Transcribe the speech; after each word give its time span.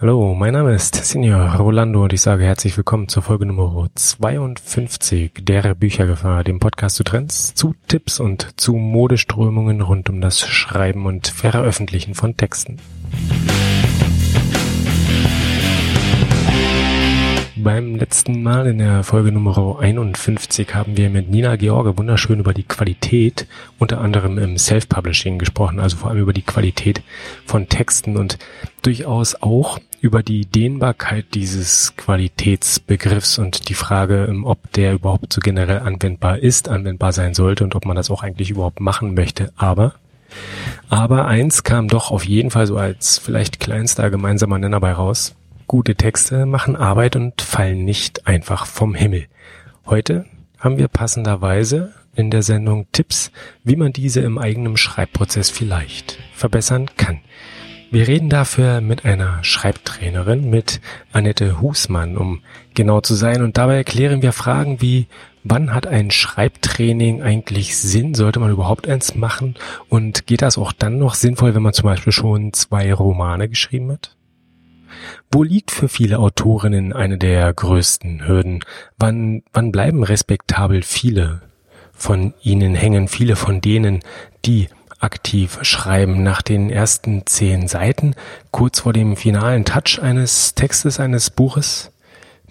Hallo, 0.00 0.34
mein 0.34 0.54
Name 0.54 0.72
ist 0.72 0.94
Senior 0.94 1.56
Rolando 1.56 2.04
und 2.04 2.14
ich 2.14 2.22
sage 2.22 2.42
herzlich 2.42 2.74
willkommen 2.74 3.08
zur 3.08 3.22
Folge 3.22 3.44
Nummer 3.44 3.86
52 3.94 5.32
der 5.42 5.74
Büchergefahr, 5.74 6.42
dem 6.42 6.58
Podcast 6.58 6.96
zu 6.96 7.04
Trends, 7.04 7.54
zu 7.54 7.74
Tipps 7.86 8.18
und 8.18 8.58
zu 8.58 8.76
Modeströmungen 8.76 9.82
rund 9.82 10.08
um 10.08 10.22
das 10.22 10.40
Schreiben 10.40 11.04
und 11.04 11.28
Veröffentlichen 11.28 12.14
von 12.14 12.34
Texten. 12.34 12.78
Beim 17.62 17.96
letzten 17.96 18.42
Mal 18.42 18.68
in 18.68 18.78
der 18.78 19.04
Folge 19.04 19.32
Nummer 19.32 19.78
51 19.78 20.74
haben 20.74 20.96
wir 20.96 21.10
mit 21.10 21.28
Nina 21.28 21.56
George 21.56 21.98
wunderschön 21.98 22.40
über 22.40 22.54
die 22.54 22.62
Qualität, 22.62 23.46
unter 23.78 24.00
anderem 24.00 24.38
im 24.38 24.56
Self-Publishing 24.56 25.38
gesprochen, 25.38 25.78
also 25.78 25.98
vor 25.98 26.08
allem 26.08 26.20
über 26.20 26.32
die 26.32 26.40
Qualität 26.40 27.02
von 27.44 27.68
Texten 27.68 28.16
und 28.16 28.38
durchaus 28.80 29.42
auch 29.42 29.78
über 30.00 30.22
die 30.22 30.46
Dehnbarkeit 30.46 31.26
dieses 31.34 31.94
Qualitätsbegriffs 31.96 33.38
und 33.38 33.68
die 33.68 33.74
Frage, 33.74 34.24
ähm, 34.30 34.46
ob 34.46 34.72
der 34.72 34.94
überhaupt 34.94 35.30
so 35.30 35.42
generell 35.42 35.80
anwendbar 35.80 36.38
ist, 36.38 36.70
anwendbar 36.70 37.12
sein 37.12 37.34
sollte 37.34 37.64
und 37.64 37.74
ob 37.74 37.84
man 37.84 37.96
das 37.96 38.10
auch 38.10 38.22
eigentlich 38.22 38.50
überhaupt 38.50 38.80
machen 38.80 39.12
möchte. 39.12 39.52
Aber 39.56 39.96
aber 40.88 41.26
eins 41.26 41.62
kam 41.62 41.88
doch 41.88 42.10
auf 42.10 42.24
jeden 42.24 42.50
Fall 42.50 42.66
so 42.66 42.76
als 42.76 43.18
vielleicht 43.18 43.60
kleinster 43.60 44.08
gemeinsamer 44.10 44.58
Nenner 44.58 44.80
bei 44.80 44.92
raus. 44.92 45.34
Gute 45.70 45.94
Texte 45.94 46.46
machen 46.46 46.74
Arbeit 46.74 47.14
und 47.14 47.42
fallen 47.42 47.84
nicht 47.84 48.26
einfach 48.26 48.66
vom 48.66 48.92
Himmel. 48.92 49.26
Heute 49.86 50.24
haben 50.58 50.78
wir 50.78 50.88
passenderweise 50.88 51.94
in 52.16 52.32
der 52.32 52.42
Sendung 52.42 52.88
Tipps, 52.90 53.30
wie 53.62 53.76
man 53.76 53.92
diese 53.92 54.18
im 54.18 54.36
eigenen 54.36 54.76
Schreibprozess 54.76 55.48
vielleicht 55.48 56.18
verbessern 56.34 56.90
kann. 56.96 57.20
Wir 57.92 58.08
reden 58.08 58.30
dafür 58.30 58.80
mit 58.80 59.04
einer 59.04 59.44
Schreibtrainerin, 59.44 60.50
mit 60.50 60.80
Annette 61.12 61.60
Husmann, 61.60 62.16
um 62.16 62.42
genau 62.74 63.00
zu 63.00 63.14
sein. 63.14 63.40
Und 63.40 63.56
dabei 63.56 63.76
erklären 63.76 64.22
wir 64.22 64.32
Fragen 64.32 64.82
wie, 64.82 65.06
wann 65.44 65.72
hat 65.72 65.86
ein 65.86 66.10
Schreibtraining 66.10 67.22
eigentlich 67.22 67.78
Sinn? 67.78 68.14
Sollte 68.14 68.40
man 68.40 68.50
überhaupt 68.50 68.88
eins 68.88 69.14
machen? 69.14 69.54
Und 69.88 70.26
geht 70.26 70.42
das 70.42 70.58
auch 70.58 70.72
dann 70.72 70.98
noch 70.98 71.14
sinnvoll, 71.14 71.54
wenn 71.54 71.62
man 71.62 71.74
zum 71.74 71.84
Beispiel 71.84 72.12
schon 72.12 72.52
zwei 72.54 72.92
Romane 72.92 73.48
geschrieben 73.48 73.92
hat? 73.92 74.16
Wo 75.30 75.42
liegt 75.42 75.70
für 75.70 75.88
viele 75.88 76.18
Autorinnen 76.18 76.92
eine 76.92 77.18
der 77.18 77.52
größten 77.52 78.26
Hürden? 78.26 78.60
Wann, 78.98 79.42
wann 79.52 79.72
bleiben 79.72 80.02
respektabel 80.02 80.82
viele 80.82 81.42
von 81.92 82.34
ihnen 82.42 82.74
hängen, 82.74 83.08
viele 83.08 83.36
von 83.36 83.60
denen, 83.60 84.00
die 84.44 84.68
aktiv 85.00 85.58
schreiben 85.62 86.22
nach 86.22 86.42
den 86.42 86.70
ersten 86.70 87.26
zehn 87.26 87.68
Seiten, 87.68 88.14
kurz 88.50 88.80
vor 88.80 88.92
dem 88.92 89.16
finalen 89.16 89.64
Touch 89.64 90.00
eines 90.00 90.54
Textes, 90.54 91.00
eines 91.00 91.30
Buches? 91.30 91.90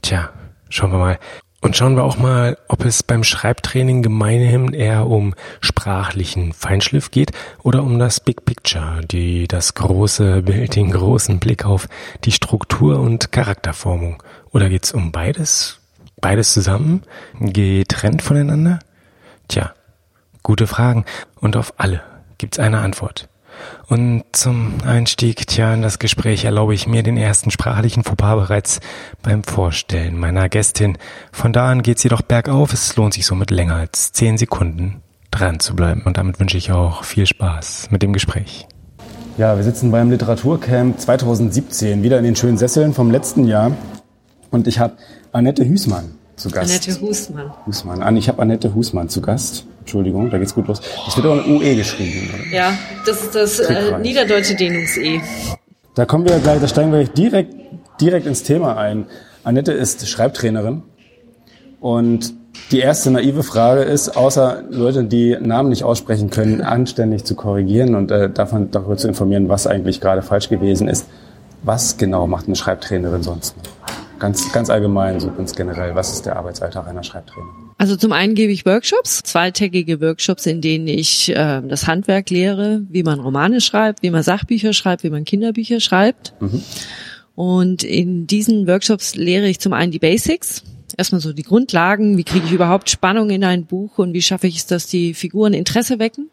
Tja, 0.02 0.32
schauen 0.70 0.92
wir 0.92 1.00
mal. 1.00 1.20
Und 1.62 1.76
schauen 1.76 1.98
wir 1.98 2.06
auch 2.06 2.18
mal, 2.18 2.58
ob 2.70 2.86
es 2.86 3.04
beim 3.04 3.26
Schreibtraining 3.26 4.02
gemeinhin 4.02 4.74
eher 4.74 5.08
um 5.08 5.36
sprachlichen 5.60 6.54
Feinschliff 6.54 7.12
geht 7.12 7.32
oder 7.62 7.84
um 7.84 8.00
das 8.00 8.22
Big 8.22 8.46
Picture, 8.46 9.02
die, 9.04 9.46
das 9.46 9.74
große 9.74 10.44
Bild, 10.44 10.78
den 10.78 10.92
großen 10.92 11.40
Blick 11.40 11.66
auf 11.66 11.90
die 12.24 12.32
Struktur 12.32 13.02
und 13.02 13.34
Charakterformung. 13.34 14.24
Oder 14.52 14.70
geht's 14.70 14.94
um 14.94 15.12
beides? 15.12 15.80
Beides 16.22 16.54
zusammen? 16.54 17.04
Getrennt 17.40 18.22
voneinander? 18.22 18.80
Tja, 19.50 19.74
gute 20.44 20.66
Fragen. 20.66 21.04
Und 21.42 21.58
auf 21.58 21.74
alle 21.78 22.02
gibt's 22.38 22.60
eine 22.60 22.80
Antwort. 22.80 23.28
Und 23.88 24.24
zum 24.32 24.76
Einstieg, 24.86 25.48
tja, 25.48 25.74
in 25.74 25.82
das 25.82 26.00
Gespräch 26.00 26.46
erlaube 26.46 26.74
ich 26.74 26.88
mir 26.88 27.04
den 27.04 27.18
ersten 27.18 27.52
sprachlichen 27.52 28.04
Fauxpas 28.04 28.36
bereits 28.36 28.80
beim 29.22 29.44
Vorstellen 29.44 30.18
meiner 30.18 30.50
Gästin. 30.50 30.98
Von 31.32 31.54
da 31.54 31.70
an 31.70 31.82
geht's 31.82 32.04
jedoch 32.04 32.22
bergauf. 32.22 32.74
Es 32.74 32.96
lohnt 32.96 33.14
sich 33.14 33.26
somit 33.26 33.52
länger 33.52 33.76
als 33.76 34.12
zehn 34.12 34.38
Sekunden 34.38 35.02
dran 35.32 35.60
zu 35.60 35.76
bleiben. 35.76 36.04
Und 36.06 36.18
damit 36.18 36.40
wünsche 36.40 36.58
ich 36.58 36.72
auch 36.72 37.04
viel 37.04 37.26
Spaß 37.26 37.90
mit 37.92 38.02
dem 38.02 38.14
Gespräch. 38.14 38.68
Ja, 39.38 39.56
wir 39.56 39.64
sitzen 39.64 39.90
beim 39.92 40.12
Literaturcamp 40.12 41.00
2017 41.00 42.04
wieder 42.04 42.18
in 42.18 42.26
den 42.26 42.36
schönen 42.36 42.58
Sesseln 42.58 42.94
vom 42.94 43.10
letzten 43.10 43.48
Jahr. 43.48 43.72
Und 44.52 44.68
ich 44.68 44.80
habe 44.80 44.98
Annette 45.32 45.66
Hüßmann 45.66 46.19
zu 46.40 46.50
Gast. 46.50 46.72
Annette 46.72 47.02
Husmann. 47.02 47.52
Husmann. 47.66 48.18
Ich 48.18 48.28
habe 48.28 48.42
Annette 48.42 48.74
Husmann 48.74 49.10
zu 49.10 49.22
Gast. 49.22 49.66
Entschuldigung, 49.82 50.30
da 50.30 50.38
geht's 50.38 50.56
gut 50.56 50.68
los. 50.68 50.82
Das 51.06 51.18
wird 51.18 51.26
auch 51.26 51.44
ein 51.44 51.52
UE 51.52 51.76
geschrieben. 51.76 52.30
Oder? 52.34 52.56
Ja, 52.56 52.74
das 53.06 53.24
ist 53.24 53.36
das 53.36 53.60
äh, 53.60 53.98
niederdeutsche 54.00 54.56
Dehnungs-E. 54.56 55.22
Da 55.96 56.06
kommen 56.06 56.28
wir 56.28 56.38
gleich, 56.40 56.62
da 56.62 56.68
steigen 56.68 56.92
wir 56.92 57.04
direkt, 57.06 57.54
direkt 58.00 58.26
ins 58.26 58.44
Thema 58.44 58.78
ein. 58.78 59.06
Annette 59.44 59.72
ist 59.72 60.08
Schreibtrainerin 60.08 60.84
und 61.80 62.34
die 62.72 62.80
erste 62.80 63.10
naive 63.10 63.44
Frage 63.44 63.82
ist, 63.82 64.16
außer 64.16 64.64
Leute, 64.70 65.04
die 65.04 65.38
Namen 65.40 65.70
nicht 65.70 65.84
aussprechen 65.84 66.30
können, 66.30 66.62
anständig 66.62 67.24
zu 67.24 67.36
korrigieren 67.36 67.96
und 67.96 68.12
äh, 68.12 68.30
davon 68.30 68.70
darüber 68.72 68.98
zu 68.98 69.08
informieren, 69.08 69.50
was 69.50 69.66
eigentlich 69.66 70.02
gerade 70.02 70.22
falsch 70.22 70.50
gewesen 70.50 70.88
ist. 70.88 71.08
Was 71.64 71.98
genau 71.98 72.28
macht 72.28 72.46
eine 72.46 72.56
Schreibtrainerin 72.56 73.24
sonst? 73.24 73.56
Ganz, 74.20 74.52
ganz 74.52 74.70
allgemein, 74.70 75.20
so 75.20 75.32
ganz 75.32 75.56
generell. 75.56 75.96
Was 75.96 76.12
ist 76.12 76.26
der 76.26 76.36
Arbeitsalltag 76.36 76.88
einer 76.88 77.04
Schreibtrainerin? 77.04 77.70
Also 77.78 77.96
zum 77.96 78.12
einen 78.12 78.36
gebe 78.36 78.52
ich 78.52 78.66
Workshops, 78.66 79.22
zweitägige 79.24 80.02
Workshops, 80.02 80.46
in 80.46 80.60
denen 80.60 80.88
ich 80.88 81.30
äh, 81.30 81.62
das 81.66 81.88
Handwerk 81.88 82.30
lehre, 82.30 82.82
wie 82.90 83.04
man 83.04 83.22
Romane 83.22 83.62
schreibt, 83.62 84.04
wie 84.04 84.10
man 84.10 84.22
Sachbücher 84.22 84.74
schreibt, 84.74 85.04
wie 85.04 85.10
man 85.10 85.24
Kinderbücher 85.24 85.80
schreibt. 85.80 86.34
Mhm. 86.42 86.62
Und 87.36 87.84
in 87.84 88.28
diesen 88.28 88.68
Workshops 88.68 89.16
lehre 89.16 89.48
ich 89.48 89.62
zum 89.62 89.72
einen 89.72 89.94
die 89.94 90.00
Basics, 90.00 90.62
erstmal 90.98 91.22
so 91.22 91.32
die 91.32 91.44
Grundlagen, 91.44 92.18
wie 92.18 92.26
kriege 92.26 92.46
ich 92.46 92.52
überhaupt 92.52 92.90
Spannung 92.90 93.30
in 93.30 93.46
ein 93.46 93.66
Buch 93.66 93.98
und 93.98 94.14
wie 94.14 94.22
schaffe 94.22 94.48
ich 94.48 94.58
es, 94.58 94.66
dass 94.66 94.88
die 94.88 95.14
Figuren 95.14 95.54
Interesse 95.54 96.00
wecken. 96.00 96.30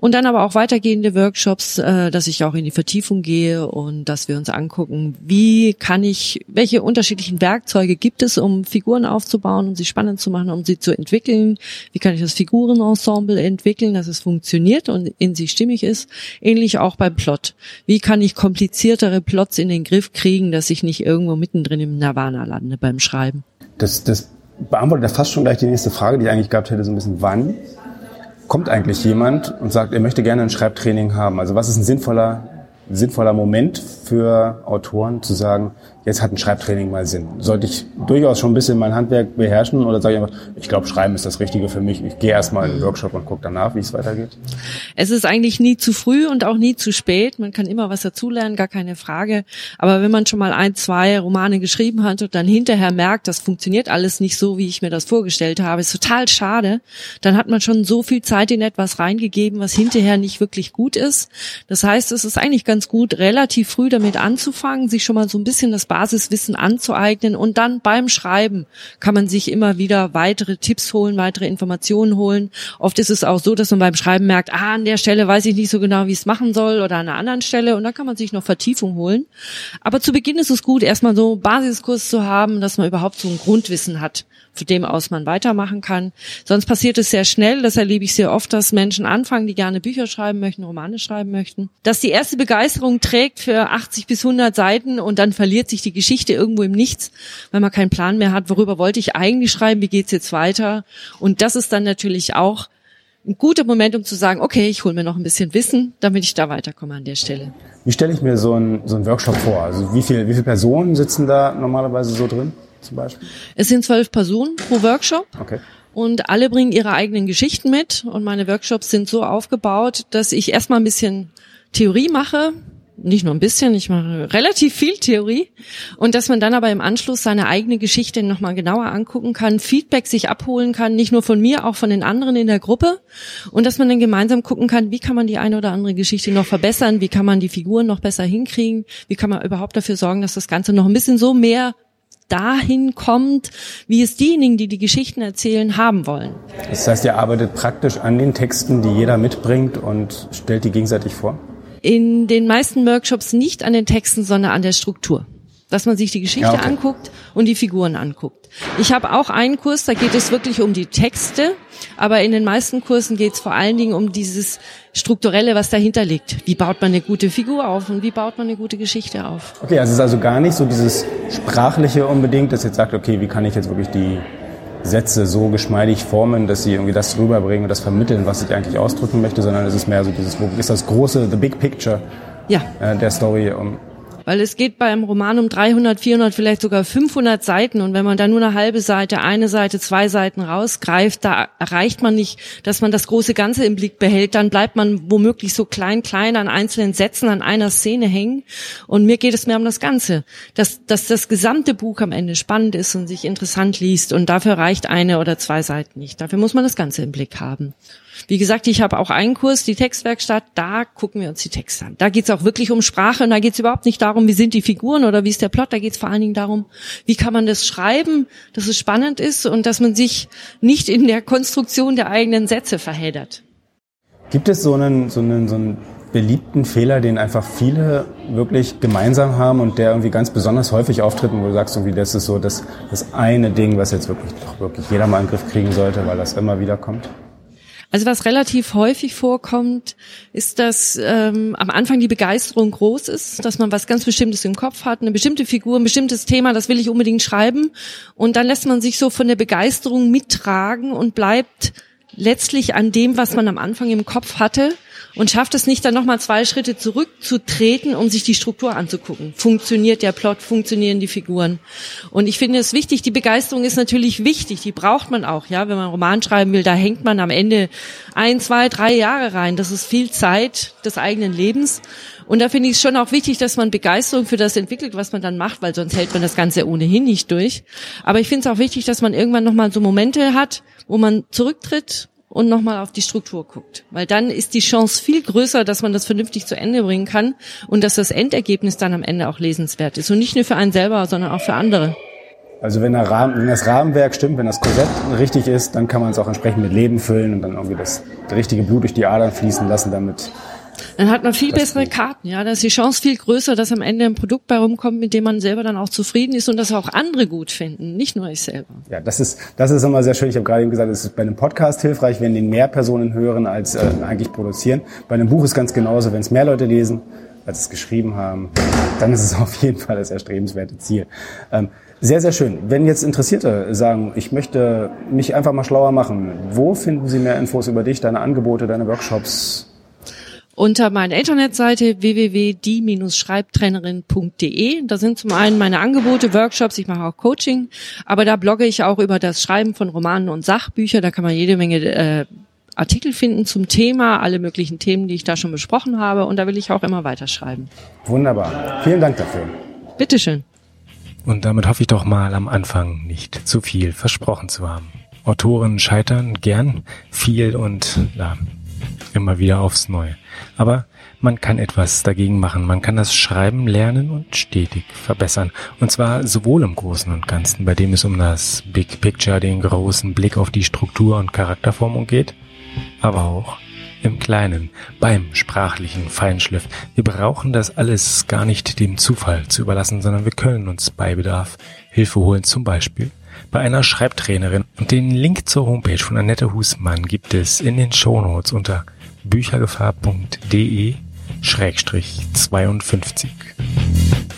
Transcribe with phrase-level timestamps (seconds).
[0.00, 4.04] Und dann aber auch weitergehende Workshops, äh, dass ich auch in die Vertiefung gehe und
[4.04, 9.66] dass wir uns angucken, wie kann ich, welche unterschiedlichen Werkzeuge gibt es, um Figuren aufzubauen,
[9.66, 11.58] um sie spannend zu machen, um sie zu entwickeln.
[11.92, 16.08] Wie kann ich das Figurenensemble entwickeln, dass es funktioniert und in sich stimmig ist.
[16.40, 17.54] Ähnlich auch beim Plot.
[17.86, 21.98] Wie kann ich kompliziertere Plots in den Griff kriegen, dass ich nicht irgendwo mittendrin im
[21.98, 23.42] Nirvana lande beim Schreiben?
[23.78, 24.28] Das, das
[24.70, 26.94] beantwortet ja fast schon gleich die nächste Frage, die ich eigentlich gehabt hätte, so ein
[26.94, 27.54] bisschen wann
[28.48, 31.38] kommt eigentlich jemand und sagt, er möchte gerne ein Schreibtraining haben?
[31.38, 32.48] Also was ist ein sinnvoller,
[32.90, 35.72] sinnvoller Moment für Autoren zu sagen,
[36.04, 37.28] jetzt hat ein Schreibtraining mal Sinn?
[37.38, 40.86] Sollte ich durchaus schon ein bisschen mein Handwerk beherrschen oder sage ich einfach, ich glaube,
[40.86, 42.02] Schreiben ist das Richtige für mich.
[42.02, 44.30] Ich gehe erstmal in den Workshop und gucke danach, wie es weitergeht?
[44.96, 47.38] Es ist eigentlich nie zu früh und auch nie zu spät.
[47.38, 49.44] Man kann immer was dazulernen, gar keine Frage.
[49.78, 53.38] Aber wenn man schon mal ein, zwei Romane geschrieben hat und dann hinterher merkt, das
[53.40, 56.80] funktioniert alles nicht so, wie ich mir das vorgestellt habe, ist total schade.
[57.20, 60.96] Dann hat man schon so viel Zeit in etwas reingegeben, was hinterher nicht wirklich gut
[60.96, 61.30] ist.
[61.66, 65.38] Das heißt, es ist eigentlich ganz gut, relativ früh damit anzufangen, sich schon mal so
[65.38, 68.66] ein bisschen das Basiswissen anzueignen und dann beim Schreiben
[69.00, 72.50] kann man sich immer wieder weitere Tipps holen, weitere Informationen holen.
[72.78, 75.46] Oft ist es auch so, dass man beim Schreiben merkt, ah, an der Stelle weiß
[75.46, 77.82] ich nicht so genau, wie ich es machen soll oder an einer anderen Stelle und
[77.82, 79.26] dann kann man sich noch Vertiefung holen.
[79.80, 83.28] Aber zu Beginn ist es gut, erstmal so Basiskurs zu haben, dass man überhaupt so
[83.28, 86.12] ein Grundwissen hat, von dem aus man weitermachen kann.
[86.44, 89.80] Sonst passiert es sehr schnell, das erlebe ich sehr oft, dass Menschen anfangen, die gerne
[89.80, 94.54] Bücher schreiben möchten, Romane schreiben möchten, dass die erste Begeisterung trägt für 80 bis 100
[94.54, 97.10] Seiten und dann verliert sich die Geschichte irgendwo im Nichts,
[97.50, 100.84] weil man keinen Plan mehr hat, worüber wollte ich eigentlich schreiben, wie geht's jetzt weiter.
[101.18, 102.68] Und das ist dann natürlich auch
[103.26, 106.24] ein guter Moment, um zu sagen, okay, ich hole mir noch ein bisschen Wissen, damit
[106.24, 107.52] ich da weiterkomme an der Stelle.
[107.84, 109.62] Wie stelle ich mir so einen so einen Workshop vor?
[109.62, 113.28] Also wie viel, wie viele Personen sitzen da normalerweise so drin, zum Beispiel?
[113.54, 115.26] Es sind zwölf Personen pro Workshop.
[115.38, 115.58] Okay.
[115.92, 118.04] Und alle bringen ihre eigenen Geschichten mit.
[118.04, 121.30] Und meine Workshops sind so aufgebaut, dass ich erstmal ein bisschen
[121.72, 122.52] Theorie mache,
[123.02, 125.50] nicht nur ein bisschen, ich mache relativ viel Theorie
[125.96, 130.06] und dass man dann aber im Anschluss seine eigene Geschichte nochmal genauer angucken kann, Feedback
[130.06, 133.00] sich abholen kann, nicht nur von mir, auch von den anderen in der Gruppe
[133.50, 136.30] und dass man dann gemeinsam gucken kann, wie kann man die eine oder andere Geschichte
[136.32, 139.96] noch verbessern, wie kann man die Figuren noch besser hinkriegen, wie kann man überhaupt dafür
[139.96, 141.74] sorgen, dass das Ganze noch ein bisschen so mehr
[142.28, 143.50] dahin kommt,
[143.86, 146.34] wie es diejenigen, die die Geschichten erzählen, haben wollen.
[146.68, 151.14] Das heißt, ihr arbeitet praktisch an den Texten, die jeder mitbringt und stellt die gegenseitig
[151.14, 151.38] vor?
[151.82, 155.26] In den meisten Workshops nicht an den Texten, sondern an der Struktur.
[155.70, 156.66] Dass man sich die Geschichte Ja, okay.
[156.66, 158.48] anguckt und die Figuren anguckt.
[158.78, 161.52] Ich habe auch einen Kurs, da geht es wirklich um die Texte,
[161.98, 164.60] aber in den meisten Kursen geht es vor allen Dingen um dieses
[164.94, 166.46] Strukturelle, was dahinter liegt.
[166.46, 169.54] Wie baut man eine gute Figur auf und wie baut man eine gute Geschichte auf?
[169.62, 173.20] Okay, also es ist also gar nicht so dieses Sprachliche unbedingt, dass jetzt sagt, okay,
[173.20, 174.18] wie kann ich jetzt wirklich die
[174.88, 178.78] Sätze so geschmeidig formen, dass sie irgendwie das rüberbringen und das vermitteln, was ich eigentlich
[178.78, 182.00] ausdrücken möchte, sondern es ist mehr so dieses, wo ist das große, the big picture
[182.48, 183.52] Ja, äh, der Story.
[183.52, 183.78] Um,
[184.28, 187.80] Weil es geht beim Roman um 300, 400, vielleicht sogar 500 Seiten.
[187.80, 192.02] Und wenn man da nur eine halbe Seite, eine Seite, zwei Seiten rausgreift, da erreicht
[192.02, 195.64] man nicht, dass man das große Ganze im Blick behält, dann bleibt man womöglich so
[195.64, 198.44] klein, klein an einzelnen Sätzen, an einer Szene hängen.
[198.86, 202.36] Und mir geht es mehr um das Ganze, dass, dass das gesamte Buch am Ende
[202.36, 204.12] spannend ist und sich interessant liest.
[204.12, 206.20] Und dafür reicht eine oder zwei Seiten nicht.
[206.20, 207.72] Dafür muss man das Ganze im Blick haben.
[208.26, 211.86] Wie gesagt, ich habe auch einen Kurs, die Textwerkstatt, da gucken wir uns die Texte
[211.86, 211.94] an.
[211.98, 214.62] Da geht's auch wirklich um Sprache und da geht's überhaupt nicht darum, wie sind die
[214.62, 216.66] Figuren oder wie ist der Plot, da geht's vor allen Dingen darum,
[217.06, 220.28] wie kann man das schreiben, dass es spannend ist und dass man sich
[220.60, 223.42] nicht in der Konstruktion der eigenen Sätze verheddert.
[224.30, 225.78] gibt es so einen, so, einen, so einen
[226.12, 231.32] beliebten Fehler, den einfach viele wirklich gemeinsam haben und der irgendwie ganz besonders häufig auftritt
[231.32, 234.32] und wo du sagst, irgendwie, das ist so das, das eine Ding, was jetzt wirklich,
[234.34, 237.08] doch wirklich jeder mal in den Griff kriegen sollte, weil das immer wieder kommt?
[237.90, 239.96] Also was relativ häufig vorkommt,
[240.34, 244.54] ist, dass ähm, am Anfang die Begeisterung groß ist, dass man was ganz Bestimmtes im
[244.54, 247.70] Kopf hat, eine bestimmte Figur, ein bestimmtes Thema, das will ich unbedingt schreiben.
[248.14, 251.72] Und dann lässt man sich so von der Begeisterung mittragen und bleibt
[252.14, 254.74] letztlich an dem, was man am Anfang im Kopf hatte
[255.14, 259.34] und schafft es nicht, dann nochmal zwei Schritte zurückzutreten, um sich die Struktur anzugucken.
[259.36, 261.58] Funktioniert der Plot, funktionieren die Figuren?
[262.10, 265.68] Und ich finde es wichtig, die Begeisterung ist natürlich wichtig, die braucht man auch, ja.
[265.68, 267.68] Wenn man einen Roman schreiben will, da hängt man am Ende
[268.14, 269.56] ein, zwei, drei Jahre rein.
[269.56, 271.82] Das ist viel Zeit des eigenen Lebens.
[272.26, 275.12] Und da finde ich es schon auch wichtig, dass man Begeisterung für das entwickelt, was
[275.12, 277.64] man dann macht, weil sonst hält man das Ganze ohnehin nicht durch.
[278.04, 281.24] Aber ich finde es auch wichtig, dass man irgendwann nochmal so Momente hat, wo man
[281.30, 283.84] zurücktritt und nochmal auf die Struktur guckt.
[283.90, 287.34] Weil dann ist die Chance viel größer, dass man das vernünftig zu Ende bringen kann
[287.66, 290.10] und dass das Endergebnis dann am Ende auch lesenswert ist.
[290.10, 291.96] Und nicht nur für einen selber, sondern auch für andere.
[292.60, 296.00] Also wenn, der Rahmen, wenn das Rahmenwerk stimmt, wenn das Korsett richtig ist, dann kann
[296.00, 298.02] man es auch entsprechend mit Leben füllen und dann irgendwie das
[298.32, 300.32] richtige Blut durch die Adern fließen lassen, damit
[300.98, 301.86] Dann hat man viel Das bessere.
[301.86, 302.42] Karten, ja.
[302.42, 305.22] Da ist die Chance viel größer, dass am Ende ein Produkt bei rumkommt, mit dem
[305.22, 308.42] man selber dann auch zufrieden ist und das auch andere gut finden, nicht nur ich
[308.42, 308.66] selber.
[308.90, 310.28] Ja, das ist, das ist immer sehr schön.
[310.28, 313.14] Ich habe gerade eben gesagt, es ist bei einem Podcast hilfreich, wenn den mehr Personen
[313.14, 314.80] hören als äh, eigentlich produzieren.
[315.06, 317.00] Bei einem Buch ist ganz genauso, wenn es mehr Leute lesen,
[317.46, 318.50] als es geschrieben haben,
[318.98, 321.06] dann ist es auf jeden Fall das erstrebenswerte Ziel.
[321.52, 321.68] Ähm,
[322.00, 322.58] sehr, sehr schön.
[322.68, 327.38] Wenn jetzt Interessierte sagen, ich möchte mich einfach mal schlauer machen, wo finden Sie mehr
[327.38, 329.67] Infos über dich, deine Angebote, deine Workshops?
[330.58, 334.82] Unter meiner Internetseite www.die-schreibtrainerin.de.
[334.86, 337.68] Da sind zum einen meine Angebote, Workshops, ich mache auch Coaching,
[338.04, 341.00] aber da blogge ich auch über das Schreiben von Romanen und Sachbücher.
[341.00, 342.26] Da kann man jede Menge äh,
[342.74, 346.26] Artikel finden zum Thema, alle möglichen Themen, die ich da schon besprochen habe.
[346.26, 347.68] Und da will ich auch immer weiterschreiben.
[348.04, 348.80] Wunderbar.
[348.82, 349.48] Vielen Dank dafür.
[349.96, 350.44] Bitteschön.
[351.24, 354.88] Und damit hoffe ich doch mal am Anfang nicht zu viel versprochen zu haben.
[355.24, 358.36] Autoren scheitern gern viel und ja,
[359.14, 360.16] immer wieder aufs Neue.
[360.56, 360.86] Aber
[361.20, 362.64] man kann etwas dagegen machen.
[362.64, 365.50] Man kann das Schreiben lernen und stetig verbessern.
[365.80, 369.60] Und zwar sowohl im Großen und Ganzen, bei dem es um das Big Picture, den
[369.60, 372.34] großen Blick auf die Struktur und Charakterformung geht,
[373.00, 373.58] aber auch
[374.02, 374.70] im Kleinen,
[375.00, 376.68] beim sprachlichen Feinschliff.
[376.94, 381.16] Wir brauchen das alles gar nicht dem Zufall zu überlassen, sondern wir können uns bei
[381.16, 381.58] Bedarf
[381.90, 383.10] Hilfe holen, zum Beispiel
[383.50, 384.64] bei einer Schreibtrainerin.
[384.78, 388.84] Und den Link zur Homepage von Annette Husmann gibt es in den Shownotes unter
[389.24, 390.94] büchergefahr.de
[391.42, 393.30] Schrägstrich 52.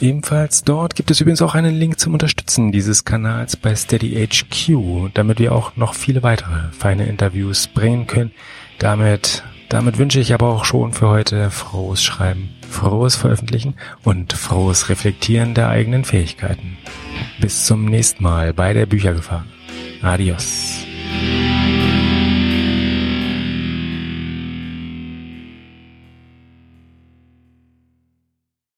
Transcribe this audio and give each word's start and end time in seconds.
Ebenfalls 0.00 0.64
dort 0.64 0.94
gibt 0.94 1.11
es 1.11 1.20
übrigens 1.20 1.42
auch 1.42 1.54
einen 1.54 1.75
Link 1.75 2.00
zum 2.00 2.14
Unterstützen 2.14 2.73
dieses 2.73 3.04
Kanals 3.04 3.56
bei 3.56 3.75
Steady 3.75 4.26
HQ, 4.26 5.12
damit 5.12 5.38
wir 5.38 5.52
auch 5.52 5.76
noch 5.76 5.94
viele 5.94 6.23
weitere 6.23 6.70
feine 6.73 7.06
Interviews 7.06 7.66
bringen 7.68 8.06
können, 8.06 8.32
Damit, 8.78 9.44
damit 9.68 9.99
wünsche 9.99 10.20
ich 10.20 10.32
aber 10.32 10.49
auch 10.49 10.64
schon 10.64 10.94
für 10.94 11.09
heute 11.09 11.50
frohes 11.50 12.02
Schreiben, 12.02 12.49
frohes 12.66 13.14
Veröffentlichen 13.14 13.75
und 14.04 14.32
frohes 14.32 14.88
Reflektieren 14.88 15.52
der 15.52 15.68
eigenen 15.68 16.04
Fähigkeiten. 16.04 16.78
Bis 17.40 17.66
zum 17.66 17.85
nächsten 17.85 18.25
Mal 18.25 18.54
bei 18.54 18.73
der 18.73 18.87
Büchergefahr. 18.87 19.44
Adiós. 20.02 20.87